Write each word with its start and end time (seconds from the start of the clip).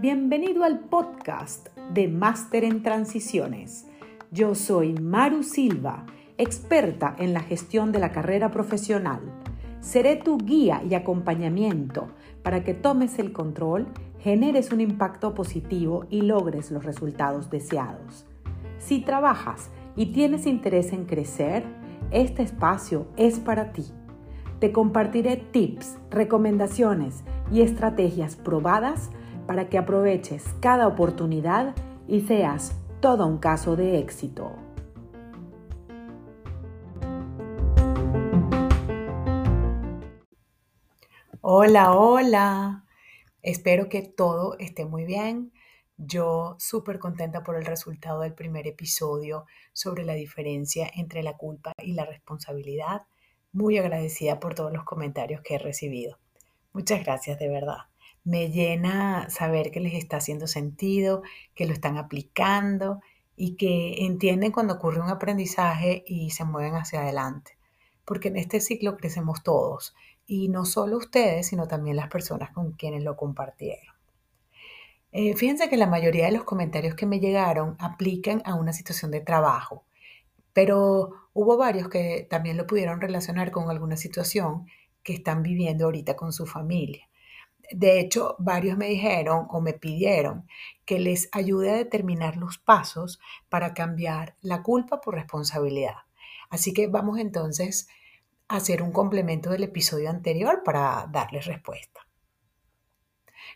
Bienvenido 0.00 0.62
al 0.62 0.78
podcast 0.78 1.76
de 1.92 2.06
Máster 2.06 2.62
en 2.62 2.84
Transiciones. 2.84 3.88
Yo 4.30 4.54
soy 4.54 4.92
Maru 4.94 5.42
Silva, 5.42 6.06
experta 6.38 7.16
en 7.18 7.32
la 7.32 7.40
gestión 7.40 7.90
de 7.90 7.98
la 7.98 8.12
carrera 8.12 8.52
profesional. 8.52 9.20
Seré 9.80 10.14
tu 10.14 10.38
guía 10.38 10.80
y 10.88 10.94
acompañamiento 10.94 12.12
para 12.44 12.62
que 12.62 12.74
tomes 12.74 13.18
el 13.18 13.32
control, 13.32 13.88
generes 14.20 14.70
un 14.70 14.80
impacto 14.80 15.34
positivo 15.34 16.06
y 16.08 16.20
logres 16.20 16.70
los 16.70 16.84
resultados 16.84 17.50
deseados. 17.50 18.26
Si 18.78 19.00
trabajas 19.00 19.70
y 19.96 20.12
tienes 20.12 20.46
interés 20.46 20.92
en 20.92 21.06
crecer, 21.06 21.64
este 22.12 22.44
espacio 22.44 23.08
es 23.16 23.40
para 23.40 23.72
ti. 23.72 23.86
Te 24.62 24.70
compartiré 24.70 25.38
tips, 25.38 25.98
recomendaciones 26.08 27.24
y 27.50 27.62
estrategias 27.62 28.36
probadas 28.36 29.10
para 29.48 29.68
que 29.68 29.76
aproveches 29.76 30.44
cada 30.60 30.86
oportunidad 30.86 31.74
y 32.06 32.20
seas 32.20 32.80
todo 33.00 33.26
un 33.26 33.38
caso 33.38 33.74
de 33.74 33.98
éxito. 33.98 34.52
Hola, 41.40 41.96
hola. 41.96 42.84
Espero 43.42 43.88
que 43.88 44.02
todo 44.02 44.56
esté 44.60 44.84
muy 44.84 45.04
bien. 45.04 45.52
Yo 45.96 46.54
súper 46.60 47.00
contenta 47.00 47.42
por 47.42 47.56
el 47.56 47.64
resultado 47.64 48.20
del 48.20 48.34
primer 48.34 48.68
episodio 48.68 49.44
sobre 49.72 50.04
la 50.04 50.14
diferencia 50.14 50.88
entre 50.94 51.24
la 51.24 51.36
culpa 51.36 51.72
y 51.82 51.94
la 51.94 52.04
responsabilidad. 52.04 53.02
Muy 53.52 53.78
agradecida 53.78 54.40
por 54.40 54.54
todos 54.54 54.72
los 54.72 54.84
comentarios 54.84 55.42
que 55.42 55.54
he 55.54 55.58
recibido. 55.58 56.18
Muchas 56.72 57.04
gracias 57.04 57.38
de 57.38 57.48
verdad. 57.48 57.78
Me 58.24 58.50
llena 58.50 59.28
saber 59.28 59.70
que 59.70 59.80
les 59.80 59.94
está 59.94 60.18
haciendo 60.18 60.46
sentido, 60.46 61.22
que 61.54 61.66
lo 61.66 61.72
están 61.72 61.98
aplicando 61.98 63.00
y 63.36 63.56
que 63.56 64.04
entienden 64.06 64.52
cuando 64.52 64.74
ocurre 64.74 65.00
un 65.00 65.10
aprendizaje 65.10 66.04
y 66.06 66.30
se 66.30 66.44
mueven 66.44 66.74
hacia 66.74 67.02
adelante. 67.02 67.58
Porque 68.04 68.28
en 68.28 68.36
este 68.36 68.60
ciclo 68.60 68.96
crecemos 68.96 69.42
todos 69.42 69.94
y 70.26 70.48
no 70.48 70.64
solo 70.64 70.96
ustedes, 70.96 71.48
sino 71.48 71.66
también 71.68 71.96
las 71.96 72.08
personas 72.08 72.52
con 72.52 72.72
quienes 72.72 73.02
lo 73.02 73.16
compartieron. 73.16 73.94
Eh, 75.12 75.36
fíjense 75.36 75.68
que 75.68 75.76
la 75.76 75.86
mayoría 75.86 76.24
de 76.24 76.32
los 76.32 76.44
comentarios 76.44 76.94
que 76.94 77.04
me 77.04 77.20
llegaron 77.20 77.76
aplican 77.78 78.40
a 78.46 78.54
una 78.54 78.72
situación 78.72 79.10
de 79.10 79.20
trabajo, 79.20 79.84
pero 80.52 81.28
hubo 81.32 81.56
varios 81.56 81.88
que 81.88 82.26
también 82.28 82.56
lo 82.56 82.66
pudieron 82.66 83.00
relacionar 83.00 83.50
con 83.50 83.70
alguna 83.70 83.96
situación 83.96 84.66
que 85.02 85.14
están 85.14 85.42
viviendo 85.42 85.86
ahorita 85.86 86.16
con 86.16 86.32
su 86.32 86.46
familia. 86.46 87.08
De 87.70 88.00
hecho, 88.00 88.36
varios 88.38 88.76
me 88.76 88.88
dijeron 88.88 89.46
o 89.50 89.60
me 89.60 89.72
pidieron 89.72 90.46
que 90.84 90.98
les 90.98 91.28
ayude 91.32 91.70
a 91.70 91.76
determinar 91.76 92.36
los 92.36 92.58
pasos 92.58 93.18
para 93.48 93.72
cambiar 93.72 94.36
la 94.40 94.62
culpa 94.62 95.00
por 95.00 95.14
responsabilidad. 95.14 95.96
Así 96.50 96.74
que 96.74 96.86
vamos 96.86 97.18
entonces 97.18 97.88
a 98.48 98.56
hacer 98.56 98.82
un 98.82 98.92
complemento 98.92 99.50
del 99.50 99.62
episodio 99.62 100.10
anterior 100.10 100.62
para 100.64 101.08
darles 101.10 101.46
respuesta. 101.46 102.06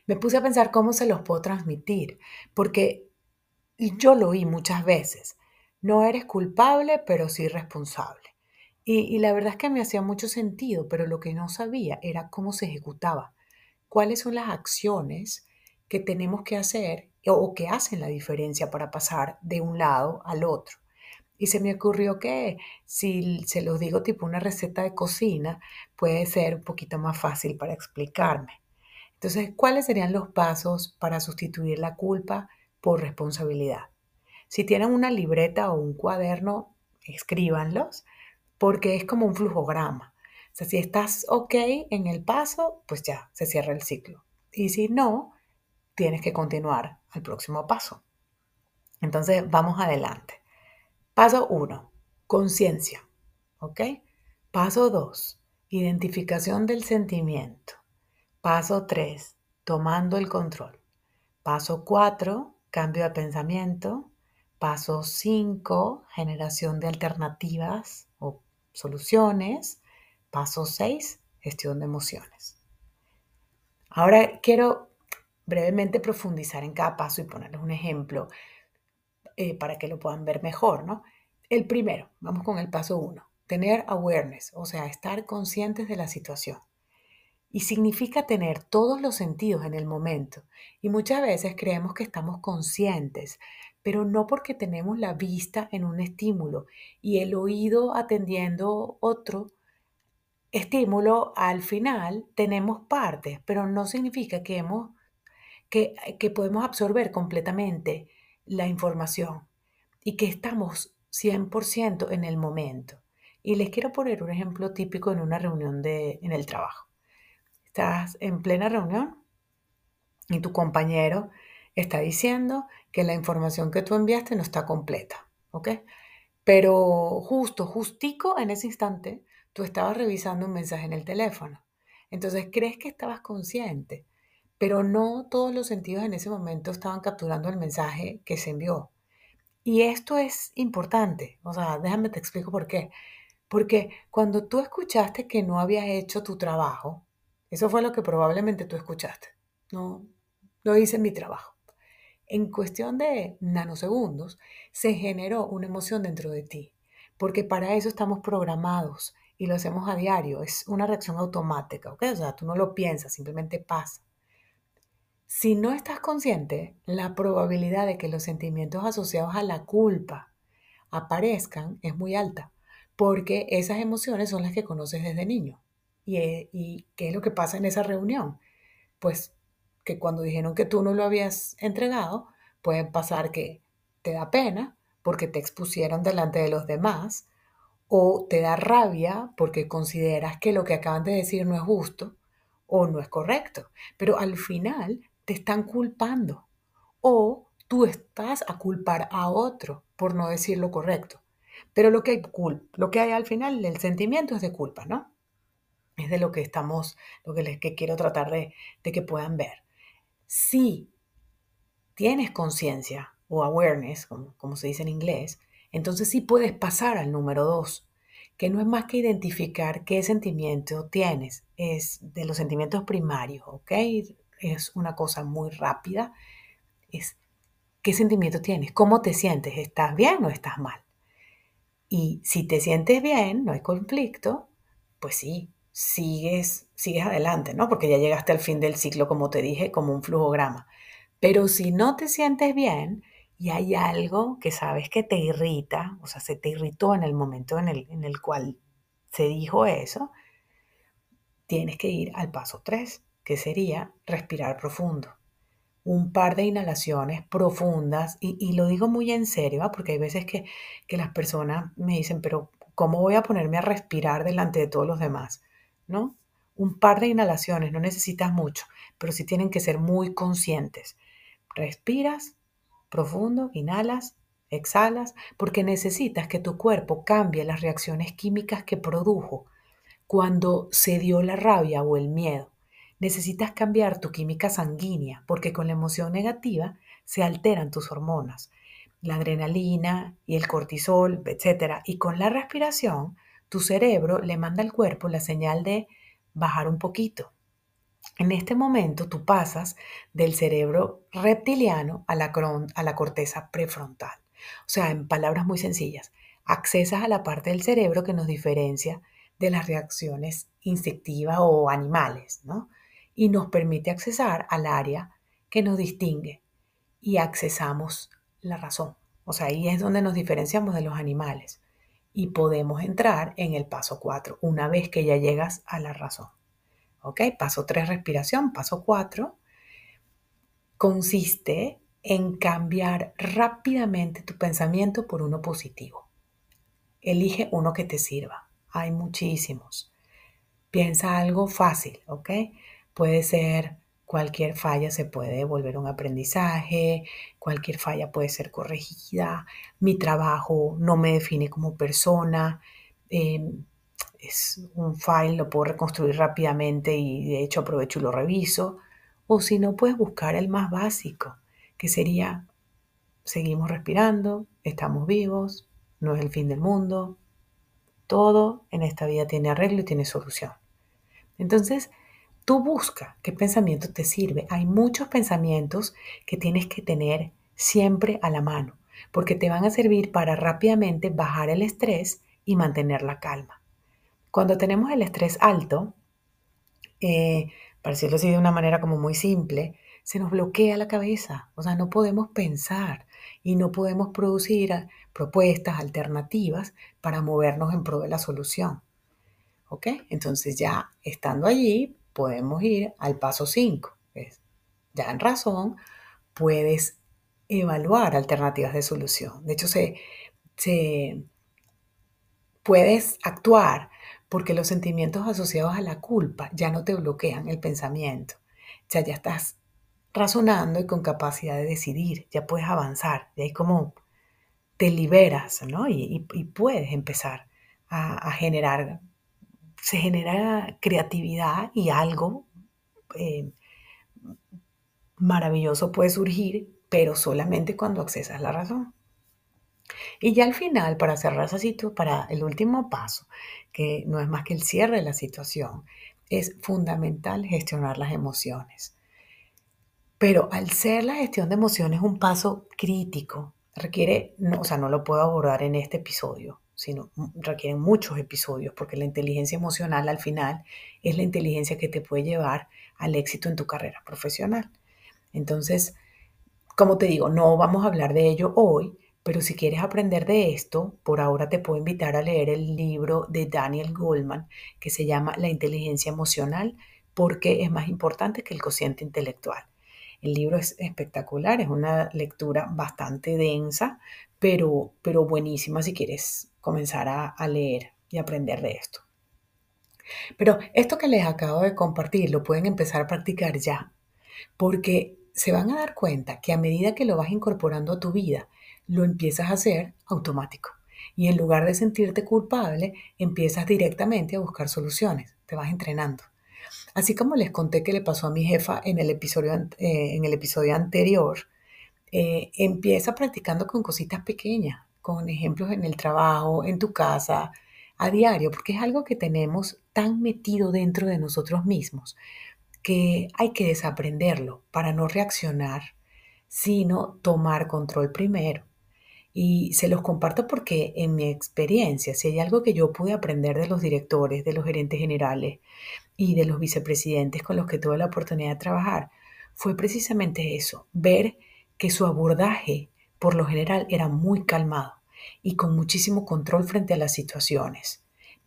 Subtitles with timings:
[0.06, 2.18] Me puse a pensar cómo se los puedo transmitir,
[2.54, 3.10] porque
[3.76, 5.36] yo lo oí muchas veces.
[5.80, 8.36] No eres culpable, pero sí responsable.
[8.88, 12.30] Y, la verdad es que me hacía mucho sentido, pero lo que no sabía era
[12.30, 13.34] cómo se ejecutaba
[13.88, 15.46] cuáles son las acciones
[15.88, 20.44] que tenemos que hacer o que hacen la diferencia para pasar de un lado al
[20.44, 20.76] otro.
[21.38, 25.60] Y se me ocurrió que si se los digo tipo una receta de cocina,
[25.96, 28.62] puede ser un poquito más fácil para explicarme.
[29.14, 32.48] Entonces, ¿cuáles serían los pasos para sustituir la culpa
[32.80, 33.86] por responsabilidad?
[34.48, 38.04] Si tienen una libreta o un cuaderno, escríbanlos,
[38.58, 40.14] porque es como un flujograma
[40.56, 41.54] sea, si estás ok
[41.90, 44.24] en el paso, pues ya se cierra el ciclo.
[44.50, 45.34] Y si no,
[45.94, 48.02] tienes que continuar al próximo paso.
[49.02, 50.40] Entonces, vamos adelante.
[51.12, 51.92] Paso 1,
[52.26, 53.06] conciencia.
[53.58, 53.80] ¿Ok?
[54.50, 57.74] Paso 2, identificación del sentimiento.
[58.40, 60.80] Paso 3, tomando el control.
[61.42, 64.10] Paso 4, cambio de pensamiento.
[64.58, 69.82] Paso 5, generación de alternativas o soluciones.
[70.30, 72.58] Paso 6, gestión de emociones.
[73.90, 74.90] Ahora quiero
[75.46, 78.28] brevemente profundizar en cada paso y ponerles un ejemplo
[79.36, 81.02] eh, para que lo puedan ver mejor, ¿no?
[81.48, 86.08] El primero, vamos con el paso 1, tener awareness, o sea, estar conscientes de la
[86.08, 86.58] situación.
[87.52, 90.42] Y significa tener todos los sentidos en el momento.
[90.82, 93.38] Y muchas veces creemos que estamos conscientes,
[93.86, 96.66] pero no porque tenemos la vista en un estímulo
[97.00, 99.52] y el oído atendiendo otro
[100.50, 104.90] estímulo, al final tenemos partes, pero no significa que, hemos,
[105.70, 108.08] que, que podemos absorber completamente
[108.44, 109.46] la información
[110.02, 112.96] y que estamos 100% en el momento.
[113.44, 116.88] Y les quiero poner un ejemplo típico en una reunión de, en el trabajo.
[117.66, 119.22] Estás en plena reunión
[120.28, 121.30] y tu compañero
[121.76, 125.68] está diciendo que la información que tú enviaste no está completa, ¿ok?
[126.42, 129.22] Pero justo, justico en ese instante,
[129.52, 131.64] tú estabas revisando un mensaje en el teléfono.
[132.10, 134.06] Entonces crees que estabas consciente,
[134.58, 138.90] pero no todos los sentidos en ese momento estaban capturando el mensaje que se envió.
[139.64, 142.90] Y esto es importante, o sea, déjame te explico por qué.
[143.48, 147.04] Porque cuando tú escuchaste que no habías hecho tu trabajo,
[147.50, 149.28] eso fue lo que probablemente tú escuchaste.
[149.72, 150.06] No,
[150.64, 151.55] no hice mi trabajo.
[152.28, 154.38] En cuestión de nanosegundos,
[154.72, 156.72] se generó una emoción dentro de ti,
[157.16, 160.42] porque para eso estamos programados y lo hacemos a diario.
[160.42, 162.02] Es una reacción automática, ¿ok?
[162.12, 164.02] O sea, tú no lo piensas, simplemente pasa.
[165.26, 170.32] Si no estás consciente, la probabilidad de que los sentimientos asociados a la culpa
[170.90, 172.52] aparezcan es muy alta,
[172.96, 175.60] porque esas emociones son las que conoces desde niño.
[176.04, 178.38] ¿Y, eh, y qué es lo que pasa en esa reunión?
[178.98, 179.35] Pues
[179.86, 182.26] que cuando dijeron que tú no lo habías entregado,
[182.60, 183.62] puede pasar que
[184.02, 187.28] te da pena porque te expusieron delante de los demás
[187.86, 192.16] o te da rabia porque consideras que lo que acaban de decir no es justo
[192.66, 196.48] o no es correcto, pero al final te están culpando
[197.00, 201.22] o tú estás a culpar a otro por no decir lo correcto.
[201.72, 202.22] Pero lo que hay,
[202.72, 205.12] lo que hay al final, el sentimiento es de culpa, ¿no?
[205.96, 208.52] Es de lo que estamos, lo que les que quiero tratar de
[208.82, 209.65] que puedan ver.
[210.26, 210.90] Si
[211.94, 215.40] tienes conciencia o awareness, como, se dice en inglés,
[215.72, 217.88] entonces sí puedes pasar al número dos,
[218.36, 221.44] que no es más que identificar qué sentimiento tienes.
[221.56, 223.72] Es de los sentimientos primarios, ¿ok?
[224.40, 226.12] Es una cosa muy rápida.
[226.90, 227.16] Es
[227.86, 230.84] qué sentimiento tienes, cómo te sientes, ¿estás bien o estás mal?
[231.88, 234.48] Y si te sientes bien, no hay conflicto,
[234.98, 237.68] pues sí, sigues, sigues adelante, ¿no?
[237.68, 240.68] Porque ya llegaste al fin del ciclo, como te dije, como un flujograma.
[241.18, 243.02] Pero si no te sientes bien
[243.38, 247.14] y hay algo que sabes que te irrita, o sea, se te irritó en el
[247.14, 248.58] momento en el, en el cual
[249.10, 250.12] se dijo eso,
[251.46, 255.08] tienes que ir al paso 3, que sería respirar profundo.
[255.82, 259.72] Un par de inhalaciones profundas, y, lo digo muy en serio, ¿ah?
[259.72, 260.44] porque hay veces que,
[260.86, 264.86] que las personas me dicen, pero ¿cómo voy a ponerme a respirar delante de todos
[264.86, 265.42] los demás?
[265.86, 266.16] ¿No?
[266.56, 268.66] Un par de inhalaciones, no necesitas mucho,
[268.98, 270.96] pero sí tienen que ser muy conscientes.
[271.54, 272.34] Respiras
[272.90, 274.16] profundo, inhalas,
[274.50, 279.46] exhalas, porque necesitas que tu cuerpo cambie las reacciones químicas que produjo
[280.06, 282.52] cuando se dio la rabia o el miedo.
[282.98, 288.50] Necesitas cambiar tu química sanguínea, porque con la emoción negativa se alteran tus hormonas,
[289.02, 291.82] la adrenalina y el cortisol, etc.
[291.84, 293.16] Y con la respiración,
[293.48, 295.88] tu cerebro le manda al cuerpo la señal de
[296.36, 297.32] bajar un poquito,
[298.18, 299.76] en este momento tú pasas
[300.12, 302.32] del cerebro reptiliano a la,
[302.94, 304.18] corteza prefrontal.
[304.60, 306.12] O sea, en palabras muy sencillas,
[306.44, 309.00] accesas a la parte del cerebro que nos diferencia
[309.38, 312.70] de las reacciones instintivas o animales, ¿no?
[313.14, 315.10] Y nos permite accesar al área
[315.50, 316.42] que nos distingue
[317.00, 318.10] y accesamos
[318.40, 318.94] la razón.
[319.24, 321.60] O sea, ahí es donde nos diferenciamos de los animales
[322.18, 326.28] y podemos entrar en el paso 4 una vez que ya llegas a la razón.
[327.02, 327.20] ¿Ok?
[327.38, 328.54] Paso 3, respiración.
[328.54, 329.36] Paso 4
[330.78, 336.08] consiste en cambiar rápidamente tu pensamiento por uno positivo.
[337.02, 338.48] Elige uno que te sirva.
[338.70, 339.94] Hay muchísimos.
[340.70, 342.30] Piensa algo fácil, ¿ok?
[342.94, 347.04] Puede ser cualquier falla se puede volver un aprendizaje,
[347.38, 349.46] cualquier falla puede ser corregida,
[349.80, 352.60] mi trabajo no me define como persona,
[353.10, 353.64] em,
[354.18, 358.78] es un file, lo puedo reconstruir rápidamente y de hecho aprovecho y lo reviso.
[359.26, 361.36] O si no, puedes buscar el más básico,
[361.76, 362.46] que sería,
[363.24, 365.68] seguimos respirando, estamos vivos,
[366.00, 367.16] no es el fin del mundo,
[368.06, 370.52] todo en esta vida tiene arreglo y tiene solución.
[371.38, 371.90] Entonces,
[372.46, 374.46] tú busca qué pensamiento te sirve.
[374.48, 375.94] Hay muchos pensamientos
[376.24, 378.78] que tienes que tener siempre a la mano,
[379.10, 383.60] porque te van a servir para rápidamente bajar el estrés y mantener la calma.
[384.30, 385.94] Cuando tenemos el estrés alto,
[387.00, 387.50] eh,
[387.82, 391.62] para decirlo así de una manera como muy simple, se nos bloquea la cabeza, o
[391.62, 393.06] sea, no podemos pensar
[393.42, 398.82] y no podemos producir propuestas alternativas para movernos en pro de la solución.
[399.68, 399.88] ¿Ok?
[400.10, 403.94] Entonces ya estando allí, podemos ir al paso 5.
[404.94, 405.76] Ya en razón,
[406.32, 406.98] puedes
[407.48, 409.44] evaluar alternativas de solución.
[409.44, 409.96] De hecho, se,
[410.56, 411.22] se
[412.62, 413.90] puedes actuar
[414.30, 418.36] porque los sentimientos asociados a la culpa ya no te bloquean el pensamiento.
[418.88, 419.58] Ya, ya estás
[420.14, 423.94] razonando y con capacidad de decidir, ya puedes avanzar, y ahí como
[424.78, 425.86] te liberas, ¿no?
[425.88, 426.20] Y,
[426.54, 427.48] puedes empezar
[427.88, 429.00] a, generar,
[429.80, 432.46] se genera creatividad y algo
[433.18, 433.50] eh,
[435.16, 438.94] maravilloso puede surgir, pero solamente cuando accesas la razón.
[440.20, 443.26] Y ya al final, para cerrar esa situación, para el último paso,
[443.72, 445.84] que no es más que el cierre de la situación,
[446.28, 448.96] es fundamental gestionar las emociones.
[450.18, 454.88] Pero al ser la gestión de emociones un paso crítico, requiere, no, o sea, no
[454.88, 460.18] lo puedo abordar en este episodio, sino requiere muchos episodios, porque la inteligencia emocional al
[460.18, 460.62] final
[461.02, 462.68] es la inteligencia que te puede llevar
[462.98, 464.70] al éxito en tu carrera profesional.
[465.32, 465.94] Entonces,
[466.76, 470.52] como te digo, no vamos a hablar de ello hoy, pero si quieres aprender de
[470.52, 474.46] esto, por ahora te puedo invitar a leer el libro de Daniel Goldman
[474.78, 476.76] que se llama La inteligencia emocional,
[477.14, 479.64] porque es más importante que el cociente intelectual.
[480.20, 483.98] El libro es espectacular, es una lectura bastante densa,
[484.38, 488.98] pero, pero buenísima si quieres comenzar a, leer y aprender de esto.
[490.36, 493.92] Pero esto que les acabo de compartir lo pueden empezar a practicar ya,
[494.56, 498.10] porque se van a dar cuenta que a medida que lo vas incorporando a tu
[498.10, 498.48] vida,
[498.88, 500.70] lo empiezas a hacer automático.
[501.14, 506.24] Y en lugar de sentirte culpable, empiezas directamente a buscar soluciones, te vas entrenando.
[506.94, 510.24] Así como les conté que le pasó a mi jefa en el episodio, eh, en
[510.24, 511.38] el episodio anterior,
[512.10, 517.52] eh, empieza practicando con cositas pequeñas, con ejemplos en el trabajo, en tu casa,
[517.96, 522.16] a diario, porque es algo que tenemos tan metido dentro de nosotros mismos
[522.82, 525.94] que hay que desaprenderlo para no reaccionar,
[526.48, 528.64] sino tomar control primero.
[529.32, 533.56] Y se los comparto porque en mi experiencia, si hay algo que yo pude aprender
[533.56, 535.60] de los directores, de los gerentes generales
[536.16, 539.10] y de los vicepresidentes con los que tuve la oportunidad de trabajar,
[539.54, 541.38] fue precisamente eso, ver
[541.78, 544.95] que su abordaje por lo general era muy calmado
[545.42, 548.02] y con muchísimo control frente a las situaciones.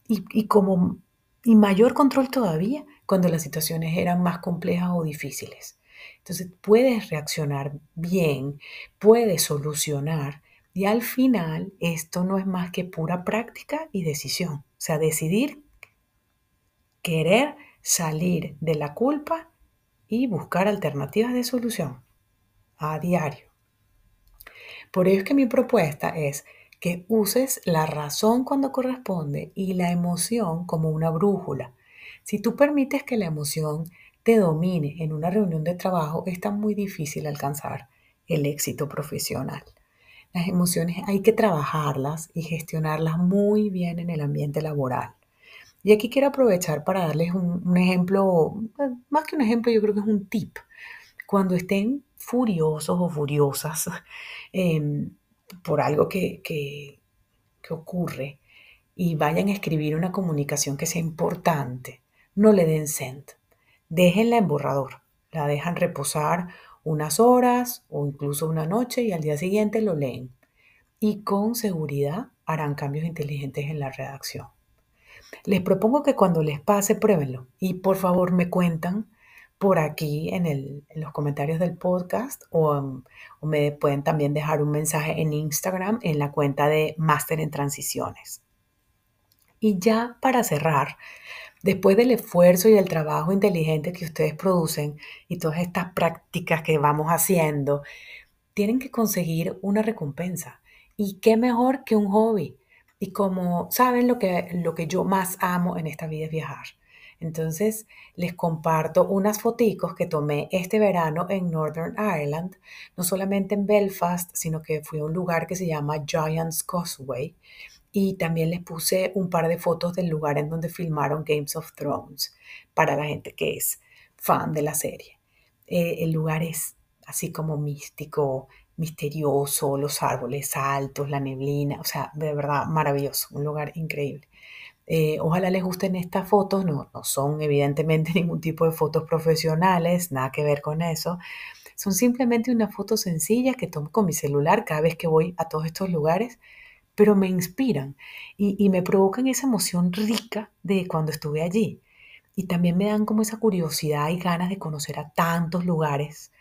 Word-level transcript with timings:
Y, 0.07 0.47
como, 0.47 0.97
y 1.43 1.55
mayor 1.55 1.93
control 1.93 2.31
todavía 2.31 2.83
cuando 3.05 3.29
las 3.29 3.43
situaciones 3.43 3.95
eran 3.95 4.23
más 4.23 4.39
complejas 4.39 4.89
o 4.91 5.03
difíciles. 5.03 5.79
Entonces 6.17 6.49
puedes 6.61 7.09
reaccionar 7.09 7.73
bien, 7.93 8.59
puedes 8.97 9.43
solucionar 9.43 10.41
y 10.73 10.85
al 10.85 11.03
final 11.03 11.73
esto 11.79 12.23
no 12.23 12.37
es 12.37 12.47
más 12.47 12.71
que 12.71 12.85
pura 12.85 13.23
práctica 13.23 13.87
y 13.91 14.03
decisión. 14.03 14.53
O 14.53 14.65
sea, 14.77 14.97
decidir, 14.97 15.63
querer 17.01 17.55
salir 17.81 18.55
de 18.59 18.75
la 18.75 18.93
culpa 18.93 19.51
y 20.07 20.27
buscar 20.27 20.67
alternativas 20.67 21.33
de 21.33 21.43
solución 21.43 22.01
a 22.77 22.99
diario. 22.99 23.45
Por 24.91 25.07
ello 25.07 25.19
es 25.19 25.23
que 25.23 25.33
mi 25.33 25.45
propuesta 25.45 26.09
es 26.09 26.45
que 26.79 27.05
uses 27.07 27.61
la 27.65 27.85
razón 27.85 28.43
cuando 28.43 28.71
corresponde 28.71 29.51
y 29.55 29.73
la 29.73 29.91
emoción 29.91 30.65
como 30.65 30.89
una 30.89 31.09
brújula. 31.09 31.73
Si 32.23 32.39
tú 32.39 32.55
permites 32.55 33.03
que 33.03 33.17
la 33.17 33.25
emoción 33.25 33.85
te 34.23 34.37
domine 34.37 34.95
en 34.99 35.13
una 35.13 35.29
reunión 35.29 35.63
de 35.63 35.75
trabajo, 35.75 36.23
está 36.25 36.51
muy 36.51 36.75
difícil 36.75 37.27
alcanzar 37.27 37.89
el 38.27 38.45
éxito 38.45 38.87
profesional. 38.87 39.63
Las 40.33 40.47
emociones 40.47 40.97
hay 41.07 41.21
que 41.21 41.33
trabajarlas 41.33 42.29
y 42.33 42.43
gestionarlas 42.43 43.17
muy 43.17 43.69
bien 43.69 43.99
en 43.99 44.09
el 44.09 44.21
ambiente 44.21 44.61
laboral. 44.61 45.15
Y 45.83 45.91
aquí 45.91 46.09
quiero 46.09 46.27
aprovechar 46.27 46.83
para 46.83 47.07
darles 47.07 47.33
un, 47.33 47.77
ejemplo, 47.77 48.61
más 49.09 49.23
que 49.23 49.35
un 49.35 49.41
ejemplo, 49.41 49.71
yo 49.71 49.81
creo 49.81 49.93
que 49.93 50.01
es 50.01 50.05
un 50.05 50.27
tip. 50.27 50.57
Cuando 51.25 51.55
estén 51.55 52.03
furiosos 52.17 52.99
o 52.99 53.09
furiosas, 53.09 53.89
em, 54.53 55.11
por 55.63 55.81
algo 55.81 56.09
que, 56.09 56.41
que, 56.43 56.99
ocurre 57.71 58.39
y 58.95 59.13
vayan 59.13 59.47
a 59.47 59.51
escribir 59.51 59.95
una 59.95 60.11
comunicación 60.11 60.75
que 60.75 60.87
sea 60.87 60.99
importante, 60.99 62.01
no 62.33 62.51
le 62.51 62.65
den 62.65 62.87
send. 62.87 63.23
Déjenla 63.89 64.37
en 64.37 64.47
borrador. 64.47 65.01
La 65.31 65.45
dejan 65.45 65.75
reposar 65.75 66.47
unas 66.83 67.19
horas 67.19 67.83
o 67.87 68.07
incluso 68.07 68.49
una 68.49 68.65
noche 68.65 69.03
y 69.03 69.11
al 69.11 69.21
día 69.21 69.37
siguiente 69.37 69.81
lo 69.83 69.95
leen. 69.95 70.31
Y 70.99 71.21
con 71.21 71.53
seguridad 71.53 72.29
harán 72.45 72.73
cambios 72.73 73.05
inteligentes 73.05 73.69
en 73.69 73.79
la 73.79 73.91
redacción. 73.91 74.47
Les 75.45 75.61
propongo 75.61 76.01
que 76.01 76.15
cuando 76.15 76.41
les 76.41 76.59
pase, 76.59 76.95
pruébenlo. 76.95 77.45
Y 77.59 77.75
por 77.75 77.97
favor 77.97 78.31
me 78.31 78.49
cuentan 78.49 79.07
por 79.59 79.77
aquí 79.77 80.29
en, 80.33 80.85
los 80.95 81.11
comentarios 81.11 81.59
del 81.59 81.77
podcast 81.77 82.43
o, 82.49 83.03
me 83.41 83.71
pueden 83.73 84.03
también 84.03 84.33
dejar 84.33 84.61
un 84.61 84.71
mensaje 84.71 85.21
en 85.21 85.33
Instagram 85.33 85.99
en 86.01 86.17
la 86.17 86.31
cuenta 86.31 86.67
de 86.67 86.95
Máster 86.97 87.39
en 87.41 87.51
Transiciones. 87.51 88.41
Y 89.59 89.77
ya 89.77 90.17
para 90.21 90.43
cerrar, 90.43 90.97
después 91.61 91.97
del 91.97 92.11
esfuerzo 92.11 92.69
y 92.69 92.77
el 92.77 92.87
trabajo 92.87 93.33
inteligente 93.33 93.91
que 93.91 94.05
ustedes 94.05 94.33
producen 94.33 94.97
y 95.27 95.37
todas 95.37 95.59
estas 95.59 95.93
prácticas 95.93 96.63
que 96.63 96.77
vamos 96.77 97.07
haciendo, 97.07 97.83
tienen 98.53 98.79
que 98.79 98.91
conseguir 98.91 99.59
una 99.61 99.81
recompensa. 99.81 100.61
¿Y 100.95 101.19
qué 101.19 101.35
mejor 101.37 101.83
que 101.83 101.97
un 101.97 102.09
hobby? 102.09 102.57
Y 102.97 103.11
como 103.11 103.69
saben 103.71 104.07
lo 104.07 104.19
que, 104.19 104.49
lo 104.53 104.73
que 104.75 104.87
yo 104.87 105.03
más 105.03 105.37
amo 105.41 105.77
en 105.77 105.87
esta 105.87 106.07
vida 106.07 106.25
es 106.25 106.31
viajar. 106.31 106.78
Entonces 107.19 107.85
les 108.15 108.33
comparto 108.33 109.07
unas 109.07 109.41
foticos 109.41 109.93
que 109.93 110.05
tomé 110.05 110.47
este 110.51 110.79
verano 110.79 111.25
en 111.29 111.51
Northern 111.51 111.95
Ireland, 111.97 112.55
no 112.95 113.03
solamente 113.03 113.55
en 113.55 113.65
Belfast, 113.65 114.31
sino 114.33 114.61
que 114.61 114.81
fui 114.83 114.99
a 114.99 115.05
un 115.05 115.13
lugar 115.13 115.45
que 115.45 115.55
se 115.55 115.67
llama 115.67 116.05
Giant's 116.05 116.63
Causeway 116.63 117.35
y 117.91 118.13
también 118.15 118.49
les 118.51 118.61
puse 118.61 119.11
un 119.15 119.29
par 119.29 119.47
de 119.47 119.57
fotos 119.57 119.93
del 119.93 120.07
lugar 120.07 120.37
en 120.37 120.49
donde 120.49 120.69
filmaron 120.69 121.23
Games 121.25 121.55
of 121.55 121.73
Thrones 121.73 122.35
para 122.73 122.95
la 122.95 123.05
gente 123.05 123.33
que 123.33 123.57
es 123.57 123.81
fan 124.15 124.53
de 124.53 124.61
la 124.61 124.73
serie. 124.73 125.19
Eh, 125.67 125.97
el 126.03 126.11
lugar 126.11 126.43
es 126.43 126.75
así 127.05 127.31
como 127.31 127.57
místico, 127.57 128.47
misterioso, 128.77 129.77
los 129.77 130.01
árboles 130.01 130.55
altos, 130.55 131.09
la 131.09 131.19
neblina, 131.19 131.81
o 131.81 131.83
sea, 131.83 132.11
de 132.15 132.33
verdad 132.33 132.65
maravilloso, 132.67 133.27
un 133.31 133.43
lugar 133.43 133.73
increíble. 133.75 134.28
Eh, 134.91 135.19
ojalá 135.21 135.51
les 135.51 135.63
gusten 135.63 135.95
estas 135.95 136.27
fotos, 136.27 136.65
no, 136.65 136.89
no 136.93 137.03
son 137.03 137.41
evidentemente 137.43 138.11
ningún 138.15 138.41
tipo 138.41 138.65
de 138.65 138.71
fotos 138.71 139.03
profesionales, 139.07 140.11
nada 140.11 140.31
que 140.31 140.43
ver 140.43 140.61
con 140.61 140.81
eso. 140.81 141.19
Son 141.75 141.93
simplemente 141.93 142.51
una 142.51 142.69
foto 142.69 142.97
sencilla 142.97 143.53
que 143.53 143.67
tomo 143.67 143.91
con 143.91 144.05
mi 144.05 144.13
celular 144.13 144.65
cada 144.65 144.81
vez 144.81 144.95
que 144.97 145.07
voy 145.07 145.35
a 145.37 145.47
todos 145.47 145.67
estos 145.67 145.89
lugares, 145.91 146.39
pero 146.95 147.15
me 147.15 147.27
inspiran 147.27 147.95
y, 148.37 148.55
y 148.59 148.69
me 148.69 148.81
provocan 148.83 149.27
esa 149.27 149.47
emoción 149.47 149.93
rica 149.93 150.51
de 150.63 150.87
cuando 150.87 151.11
estuve 151.11 151.43
allí. 151.43 151.81
Y 152.35 152.45
también 152.47 152.77
me 152.77 152.85
dan 152.87 153.05
como 153.05 153.21
esa 153.21 153.37
curiosidad 153.37 154.09
y 154.09 154.17
ganas 154.17 154.49
de 154.49 154.59
conocer 154.59 154.99
a 154.99 155.09
tantos 155.11 155.65
lugares 155.65 156.31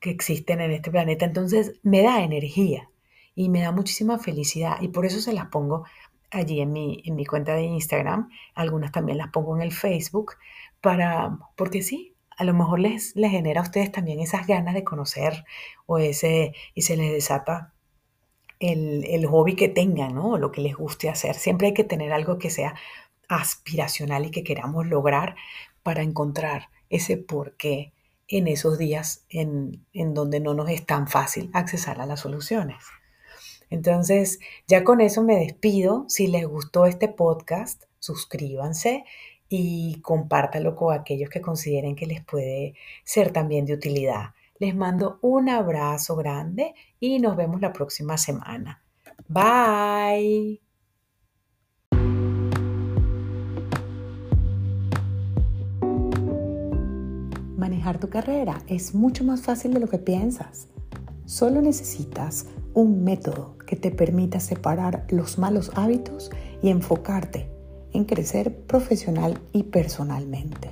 que 0.00 0.10
existen 0.10 0.60
en 0.60 0.70
este 0.72 0.90
planeta. 0.90 1.26
Entonces 1.26 1.74
me 1.82 2.02
da 2.02 2.22
energía 2.22 2.90
y 3.34 3.48
me 3.48 3.62
da 3.62 3.72
muchísima 3.72 4.18
felicidad 4.18 4.80
y 4.80 4.88
por 4.88 5.06
eso 5.06 5.20
se 5.20 5.32
las 5.32 5.46
pongo 5.48 5.84
allí 6.34 6.60
en 6.60 6.72
mi, 6.72 7.02
en 7.04 7.16
mi 7.16 7.24
cuenta 7.24 7.54
de 7.54 7.62
Instagram, 7.62 8.28
algunas 8.54 8.92
también 8.92 9.18
las 9.18 9.28
pongo 9.28 9.56
en 9.56 9.62
el 9.62 9.72
Facebook, 9.72 10.32
para, 10.80 11.38
porque 11.56 11.82
sí, 11.82 12.14
a 12.36 12.44
lo 12.44 12.54
mejor 12.54 12.80
les, 12.80 13.14
les 13.16 13.30
genera 13.30 13.60
a 13.60 13.64
ustedes 13.64 13.92
también 13.92 14.20
esas 14.20 14.46
ganas 14.46 14.74
de 14.74 14.84
conocer 14.84 15.44
o 15.86 15.98
ese, 15.98 16.54
y 16.74 16.82
se 16.82 16.96
les 16.96 17.12
desata 17.12 17.72
el, 18.60 19.04
el 19.04 19.26
hobby 19.26 19.56
que 19.56 19.68
tengan, 19.68 20.14
¿no? 20.14 20.32
O 20.32 20.38
lo 20.38 20.52
que 20.52 20.60
les 20.60 20.76
guste 20.76 21.08
hacer. 21.08 21.34
Siempre 21.34 21.68
hay 21.68 21.74
que 21.74 21.84
tener 21.84 22.12
algo 22.12 22.38
que 22.38 22.50
sea 22.50 22.74
aspiracional 23.28 24.26
y 24.26 24.30
que 24.30 24.44
queramos 24.44 24.86
lograr 24.86 25.36
para 25.82 26.02
encontrar 26.02 26.70
ese 26.90 27.16
porqué 27.16 27.92
en 28.28 28.48
esos 28.48 28.78
días 28.78 29.24
en, 29.28 29.84
en 29.92 30.14
donde 30.14 30.40
no 30.40 30.54
nos 30.54 30.70
es 30.70 30.86
tan 30.86 31.08
fácil 31.08 31.50
accesar 31.52 32.00
a 32.00 32.06
las 32.06 32.20
soluciones. 32.20 32.84
Entonces, 33.74 34.38
ya 34.68 34.84
con 34.84 35.00
eso 35.00 35.24
me 35.24 35.36
despido. 35.36 36.04
Si 36.08 36.28
les 36.28 36.46
gustó 36.46 36.86
este 36.86 37.08
podcast, 37.08 37.82
suscríbanse 37.98 39.04
y 39.48 40.00
compártalo 40.00 40.76
con 40.76 40.94
aquellos 40.94 41.28
que 41.28 41.40
consideren 41.40 41.96
que 41.96 42.06
les 42.06 42.24
puede 42.24 42.74
ser 43.02 43.32
también 43.32 43.66
de 43.66 43.74
utilidad. 43.74 44.30
Les 44.60 44.76
mando 44.76 45.18
un 45.22 45.48
abrazo 45.48 46.14
grande 46.14 46.74
y 47.00 47.18
nos 47.18 47.36
vemos 47.36 47.60
la 47.60 47.72
próxima 47.72 48.16
semana. 48.16 48.80
Bye. 49.26 50.60
Manejar 57.56 57.98
tu 57.98 58.08
carrera 58.08 58.62
es 58.68 58.94
mucho 58.94 59.24
más 59.24 59.42
fácil 59.42 59.74
de 59.74 59.80
lo 59.80 59.88
que 59.88 59.98
piensas. 59.98 60.68
Solo 61.26 61.62
necesitas 61.62 62.46
un 62.74 63.04
método 63.04 63.56
que 63.66 63.76
te 63.76 63.90
permita 63.90 64.40
separar 64.40 65.06
los 65.10 65.38
malos 65.38 65.72
hábitos 65.74 66.30
y 66.62 66.68
enfocarte 66.68 67.48
en 67.92 68.04
crecer 68.04 68.54
profesional 68.66 69.40
y 69.52 69.64
personalmente. 69.64 70.70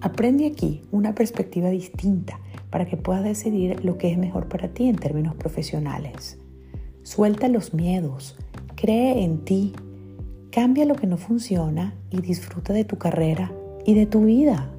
Aprende 0.00 0.46
aquí 0.46 0.82
una 0.92 1.14
perspectiva 1.14 1.70
distinta 1.70 2.38
para 2.70 2.86
que 2.86 2.96
puedas 2.96 3.24
decidir 3.24 3.84
lo 3.84 3.98
que 3.98 4.12
es 4.12 4.18
mejor 4.18 4.48
para 4.48 4.68
ti 4.68 4.88
en 4.88 4.96
términos 4.96 5.34
profesionales. 5.34 6.38
Suelta 7.02 7.48
los 7.48 7.72
miedos, 7.72 8.36
Cree 8.76 9.24
en 9.24 9.42
ti. 9.42 9.72
Cambia 10.50 10.84
lo 10.84 10.96
que 10.96 11.06
no 11.06 11.16
funciona 11.16 11.94
y 12.10 12.20
disfruta 12.20 12.74
de 12.74 12.84
tu 12.84 12.98
carrera 12.98 13.50
y 13.86 13.94
de 13.94 14.04
tu 14.04 14.26
vida. 14.26 14.70